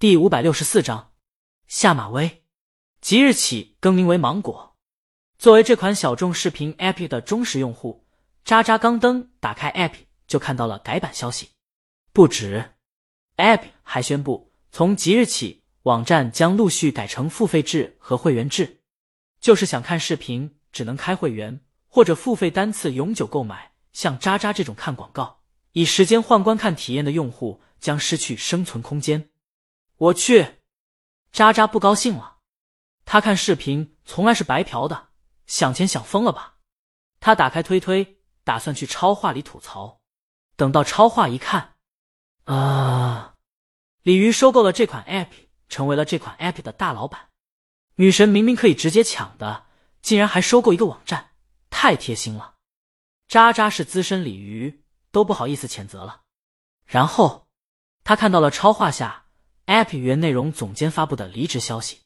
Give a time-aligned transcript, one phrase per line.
[0.00, 1.10] 第五百六十四章
[1.66, 2.44] 下马威。
[3.00, 4.76] 即日起更名为芒果。
[5.40, 8.06] 作为这款小众视频 App 的忠实用户，
[8.44, 9.94] 渣渣刚登打开 App
[10.28, 11.48] 就看到了改版消息。
[12.12, 12.74] 不止
[13.38, 18.82] ，App 还宣布，从即日起，网站将陆续改成付费制和会员制，
[19.40, 23.72] 就是想看视频只能开会员或者付费单次永久购买。
[23.92, 25.40] 像渣渣这种看广告
[25.72, 29.30] 以时间换观看体验的用户将失去生存空间。
[29.98, 30.62] 我去，
[31.32, 32.36] 渣渣不高兴了。
[33.04, 35.08] 他看视频从来是白嫖的，
[35.46, 36.58] 想钱想疯了吧？
[37.18, 40.00] 他打开推推，打算去超话里吐槽。
[40.54, 41.74] 等到超话一看，
[42.44, 43.34] 啊，
[44.02, 47.30] 鲤鱼收购了这款 app，成为了这款 app 的大老板。
[47.96, 49.66] 女神明明可以直接抢的，
[50.00, 51.30] 竟然还收购一个网站，
[51.70, 52.54] 太贴心了。
[53.26, 56.22] 渣渣是资深鲤鱼，都不好意思谴责了。
[56.86, 57.48] 然后
[58.04, 59.24] 他看到了超话下。
[59.68, 61.98] App 原内容总监发布的离职消息，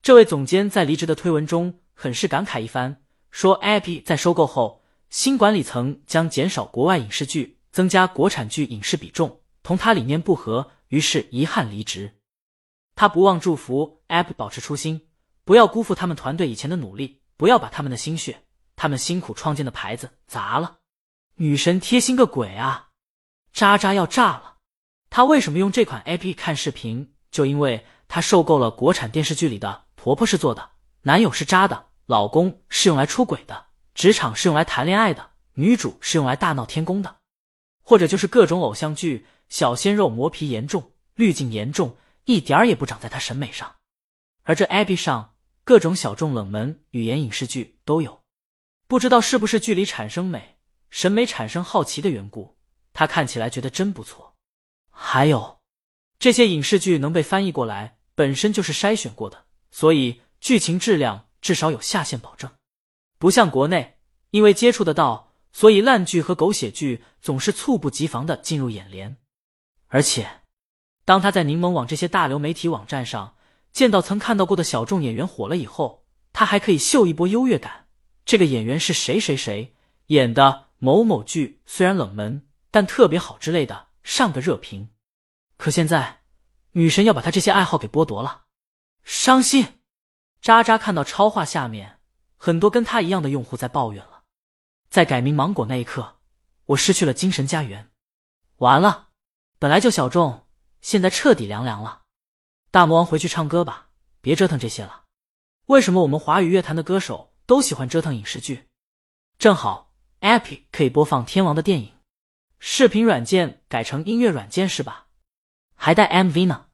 [0.00, 12.14] 这位总监在离职的推文中很是感慨一番，说 App 在收购后，新管理层将减少国外影视剧，增加国产剧影视比重，同他理念不合，于是遗憾离职。
[12.96, 15.06] 他不忘祝福 App 保持初心，
[15.44, 18.44] 不要辜负他们团队以前的努力，不要把他们的心血，
[18.76, 20.78] 他们辛苦创建的牌子砸了。
[21.34, 22.88] 女神贴心个鬼啊！
[23.52, 24.53] 渣渣要炸了。
[25.14, 27.14] 她为什么用这款 App 看视频？
[27.30, 30.70] 就因为她受够了国产电视剧里的婆婆是做的，
[31.02, 37.18] 男友是渣的，老公是用来出轨的，职场是用来谈恋爱的，女主是用来大闹天宫的，
[37.84, 43.76] 或者就是各种偶像剧，小鲜肉磨皮严重，滤镜严重，一点儿也不长在她审美上。
[44.42, 48.22] 而这 App 上各种小众冷门语言影视剧都有，
[48.88, 50.56] 不知道是不是剧里产生美，
[50.90, 52.56] 审美产生好奇的缘故，
[52.92, 54.33] 他看起来觉得真不错。
[54.96, 55.58] 还有，
[56.18, 62.50] 这些影视剧能被翻译过来，本身就是筛选过的，所以剧情质量至少有下限保证。
[63.18, 63.98] 不像国内，
[64.30, 69.16] 因为接触得到，所以烂剧和狗血剧总是猝不及防的进入眼帘。
[69.88, 70.40] 而且，
[71.04, 73.36] 当他在柠檬网这些大流媒体网站上
[73.72, 77.88] 见到曾看到过的小众演员火了以后，他还可以秀一波优越感。
[78.24, 79.74] 这个演员是谁谁谁
[80.06, 83.88] 演的某某剧，虽然冷门，但特别好之类的。
[84.04, 84.90] 上个热评，
[85.64, 86.20] 可现在
[86.72, 88.42] 女神要把他这些爱好给剥夺了，
[89.02, 89.80] 伤心。
[90.42, 92.00] 渣渣看到超话下面
[92.36, 94.24] 很多跟他一样的用户在抱怨了，
[94.90, 96.18] 在改名芒果那一刻，
[96.66, 97.90] 我失去了精神家园，
[98.56, 99.08] 完了，
[99.58, 100.46] 本来就小众，
[100.82, 102.02] 现在彻底凉凉了。
[102.70, 103.88] 大魔王回去唱歌吧，
[104.20, 105.04] 别折腾这些了。
[105.68, 108.68] 为什么我们华语乐坛的歌手都喜欢折腾影视剧？
[109.38, 111.94] 正好，App 可以播放天王的电影。
[112.58, 115.00] 视频软件改成音乐软件是吧？
[115.74, 116.66] 还带 MV 呢。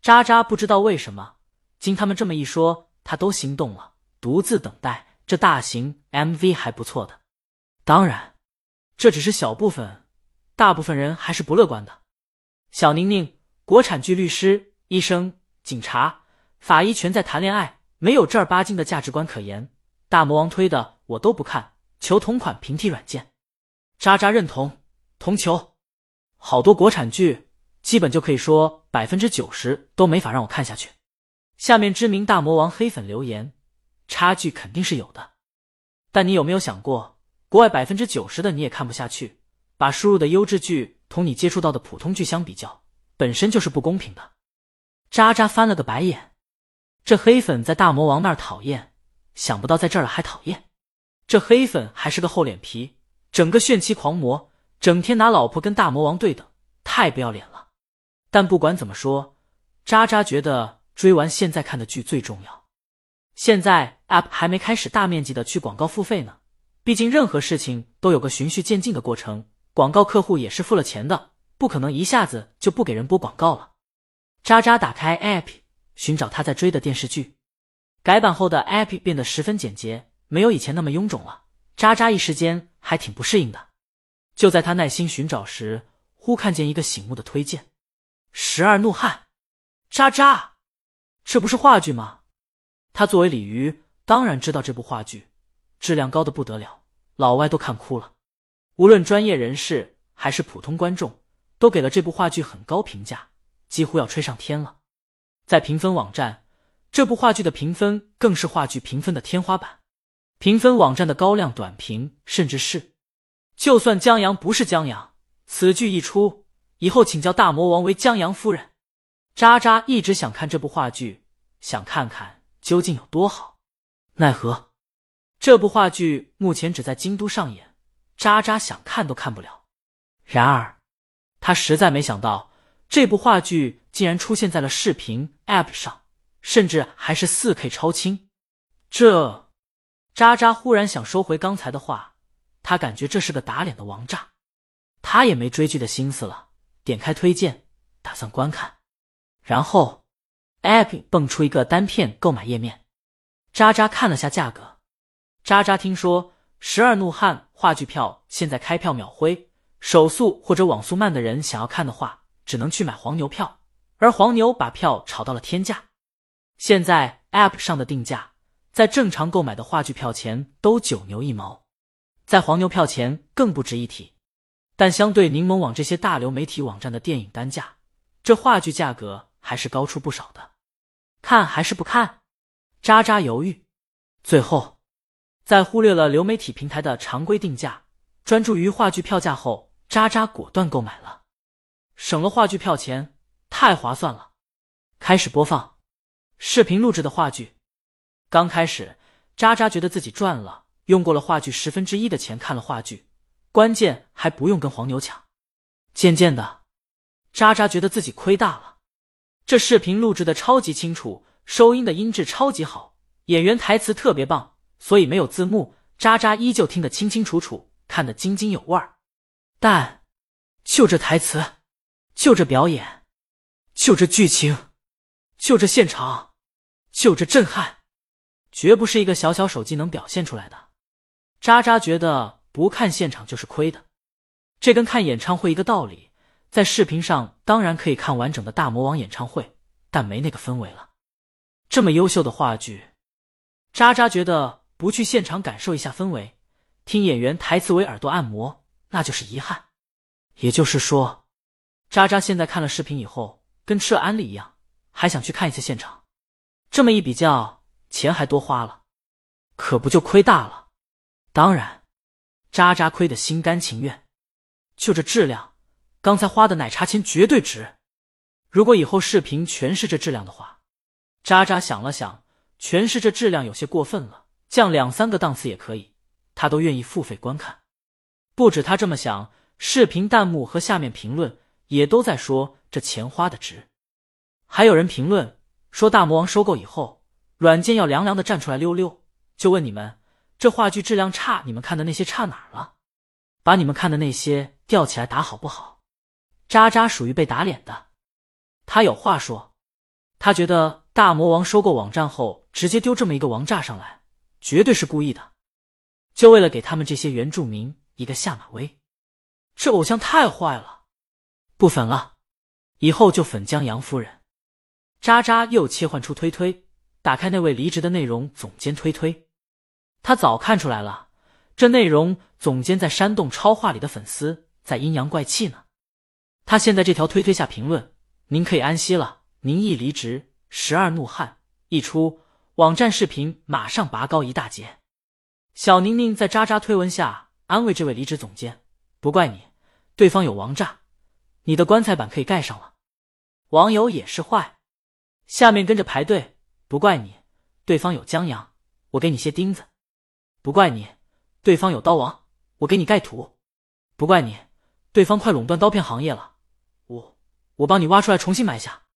[0.00, 1.36] 渣渣不知道为什么，
[1.78, 7.20] 经他们这么一说，他都心动了，独自等待这大型 MV 还不错的。
[7.84, 8.34] 当然，
[8.96, 10.04] 这只是小部分，
[10.54, 12.00] 大部分人还是不乐观的。
[12.70, 16.22] 小宁宁，国产剧律师、医生、警察、
[16.58, 19.70] 法医全在谈恋爱，没有正儿八经的价值观可言。
[20.08, 23.28] 大魔王推的我都不看，求同款平替软件。
[23.98, 24.78] 渣渣认同。
[25.18, 25.74] 同求，
[26.36, 27.47] 好多国产剧，
[27.82, 30.90] 基本就可以说百分之九十都没法让我看下去。
[31.56, 33.52] 下面知名大魔王黑粉留言，
[34.06, 35.30] 差距肯定是有的，
[36.12, 37.18] 但你有没有想过，
[37.48, 39.40] 国外百分之九十的你也看不下去？
[39.76, 42.82] 把输入的优质剧同你接触到的普通剧相比较，
[43.16, 44.32] 本身就是不公平的。
[45.10, 46.32] 渣渣翻了个白眼，
[47.04, 48.92] 这黑粉在大魔王那儿讨厌，
[49.34, 50.64] 想不到在这儿还讨厌。
[51.26, 52.96] 这黑粉还是个厚脸皮，
[53.30, 54.50] 整个炫妻狂魔。
[54.80, 56.46] 整天拿老婆跟大魔王对等，
[56.84, 57.67] 太不要脸了。
[58.30, 59.36] 但不管怎么说，
[59.84, 62.64] 渣渣觉得追完现在看的剧最重要。
[63.34, 66.38] 现在 App 还没开始大面积的去广告付费呢，
[66.82, 69.46] 毕竟任何事情都有个循序渐进的过程。
[69.72, 73.72] 广告客户也是付了钱的，不可能一下子就不给人播广告了。
[74.42, 75.48] 渣渣打开 App，
[75.94, 77.36] 寻找他在追的电视剧。
[78.02, 81.42] 改版后的 App 变得十分简洁，没有以前那么臃肿了。
[81.76, 83.68] 渣渣一时间还挺不适应的。
[84.34, 85.82] 就在他耐心寻找时，
[86.16, 87.62] 忽看见一个醒目的推荐，
[88.40, 89.12] 《十二怒汉》。
[89.90, 90.52] 渣渣，
[91.24, 92.20] 这不是话剧吗？
[92.92, 95.26] 他作为鲤鱼，当然知道这部话剧
[95.80, 96.82] 质量高的不得了，
[97.16, 98.12] 老外都看哭了。
[98.76, 101.18] 无论专业人士还是普通观众，
[101.58, 103.30] 都给了这部话剧很高评价，
[103.68, 104.76] 几乎要吹上天了。
[105.44, 106.44] 在评分网站，
[106.92, 109.80] 这部话剧的评分更是话剧评分的天花板。
[110.38, 112.92] 评分网站的高亮短评甚至是。
[113.56, 115.14] 就算江阳不是江阳，
[115.44, 116.46] 此剧一出
[116.78, 118.70] 以后，请叫大魔王为江阳夫人。
[119.34, 121.24] 渣渣一直想看这部话剧，
[121.60, 123.58] 想看看究竟有多好，
[124.14, 124.70] 奈何
[125.38, 127.76] 这部话剧目前只在京都上演，
[128.16, 129.64] 渣渣想看都看不了。
[130.24, 130.78] 然而，
[131.40, 132.50] 他实在没想到
[132.88, 136.02] 这部话剧竟然出现在了视频 App 上，
[136.42, 138.28] 甚至还是 4K 超清。
[138.90, 139.48] 这
[140.14, 142.16] 渣渣忽然想收回刚才的话，
[142.64, 144.30] 他感觉这是个打脸的王炸，
[145.00, 146.47] 他也没追剧的心思了，
[146.88, 147.66] 点开推荐，
[148.00, 148.78] 打算观看。
[149.42, 150.06] 然后
[150.62, 152.86] ，App 蹦出一个单片购买页面，
[153.52, 154.78] 渣渣看了下价格。
[155.44, 159.50] 渣渣听说《十二怒汉》话剧票现在开票秒灰，
[159.80, 163.60] 手速或者网速慢的人想要看的话，只能去买黄牛票，
[163.98, 165.84] 而黄牛把票炒到了天价。
[166.56, 168.32] 现在 App 上的定价，
[168.72, 171.64] 在正常购买的话剧票前都九牛一毛，
[172.24, 174.14] 在黄牛票前更不值一提。
[174.78, 177.76] 但相对柠檬网这些大流媒体网站的电影单价，
[178.22, 179.26] 这话剧价格。
[179.40, 180.50] 还是高出不少的，
[181.22, 182.20] 看还是不看？
[182.82, 183.64] 渣渣犹豫，
[184.22, 184.78] 最后
[185.42, 187.84] 在忽略了流媒体平台的常规定价，
[188.24, 191.22] 专注于话剧票价后，渣渣果断购买了，
[191.96, 193.16] 省了话剧票钱，
[193.48, 194.32] 太划算了。
[194.98, 195.78] 开始播放
[196.36, 197.56] 视频录制的话剧，
[198.28, 198.98] 刚开始
[199.34, 203.07] 渣渣觉得自己赚了，用过了话剧十分之一的钱看了话剧，
[203.58, 205.24] 关键还不用跟黄牛抢。
[205.92, 206.60] 渐渐的，
[207.32, 208.76] 渣渣觉得自己亏大了。
[209.46, 212.94] 这视频录制的超级清楚，收音的音质超级好，
[213.24, 218.94] 演员台词特别棒，所以没有字幕，渣渣依旧听得清清楚楚，看得津津有味儿。
[219.58, 220.04] 但
[220.62, 221.54] 就这台词，
[222.14, 223.06] 就这表演，
[223.74, 224.70] 就这剧情，
[225.36, 226.30] 就这现场，
[226.92, 227.78] 就这震撼，
[228.52, 230.68] 绝不是一个小小手机能表现出来的。
[231.40, 233.84] 渣渣觉得不看现场就是亏的，
[234.60, 236.10] 这跟看演唱会一个道理。
[236.50, 239.54] 在视频上当然可以看完整的大魔王演唱会，
[239.90, 240.90] 但没那个氛围了。
[241.68, 242.88] 这么优秀的话剧，
[243.72, 246.38] 渣渣觉得不去现场感受一下氛围，
[246.86, 249.66] 听演员台词为耳朵按摩，那就是遗憾。
[250.36, 251.26] 也就是说，
[251.90, 254.54] 渣渣现在看了视频以后，跟吃了安利一样，
[254.90, 256.04] 还想去看一次现场。
[256.70, 258.84] 这么一比较，钱还多花了，
[259.56, 260.68] 可不就亏大了？
[261.34, 261.82] 当然，
[262.58, 264.02] 渣渣亏得心甘情愿。
[264.76, 265.52] 就这质量。
[266.00, 267.76] 刚才花的奶茶钱绝对值。
[268.50, 270.58] 如果以后视频全是这质量的话，
[271.22, 272.24] 渣渣想了想，
[272.58, 275.92] 全是这质量有些过分了，降两三个档次也可以，
[276.34, 277.58] 他都愿意付费观看。
[278.34, 281.38] 不止他这么想，视频弹幕和下面评论
[281.68, 283.68] 也都在说这钱花的值。
[284.46, 285.38] 还有人评论
[285.70, 287.04] 说大魔王收购以后，
[287.36, 289.04] 软件要凉凉的站出来溜溜，
[289.36, 289.97] 就问你们
[290.38, 292.74] 这话剧质量差，你们看的那些差哪儿了？
[293.42, 295.82] 把你们看的那些吊起来打好不好？
[296.46, 297.88] 渣渣属于被打脸的，
[298.64, 299.56] 他有话说，
[300.18, 304.02] 他觉得大魔王收购网站后直接丢这么一个王炸上来，
[304.40, 305.32] 绝对是故意的，
[306.14, 308.78] 就为了给他们这些原住民一个下马威。
[309.56, 310.84] 这偶像太坏了，
[311.56, 312.14] 不粉了，
[312.78, 314.22] 以后就粉江阳夫人。
[315.00, 316.68] 渣渣又切换出推推，
[317.02, 319.27] 打开那位离职的内容总监推推，
[320.02, 321.08] 他早看出来了，
[321.56, 325.64] 这内容总监在煽动超话里的粉丝在阴阳怪气呢。
[326.46, 327.92] 他现在这条推推下评论，
[328.28, 329.22] 您可以安息了。
[329.40, 332.20] 您一离职，十二怒汉一出，
[332.56, 334.78] 网站视频马上拔高一大截。
[335.54, 338.62] 小宁宁在渣渣推文下安慰这位离职总监
[338.98, 339.42] ：“不怪你，
[339.94, 340.80] 对方有王炸，
[341.44, 342.74] 你的棺材板可以盖上了。”
[343.50, 344.58] 网友也是坏，
[345.26, 346.36] 下面跟着排队
[346.66, 347.14] ：“不怪你，
[347.64, 348.52] 对方有江阳，
[348.92, 349.64] 我给你些钉子。”
[350.48, 350.88] 不怪你，
[351.42, 352.20] 对方有刀王，
[352.56, 353.36] 我给你盖土。
[353.98, 354.34] 不怪你，
[354.92, 356.36] 对方快垄断刀片行业了。
[356.86, 357.18] 我
[357.56, 358.80] 我帮你挖出来重新埋下。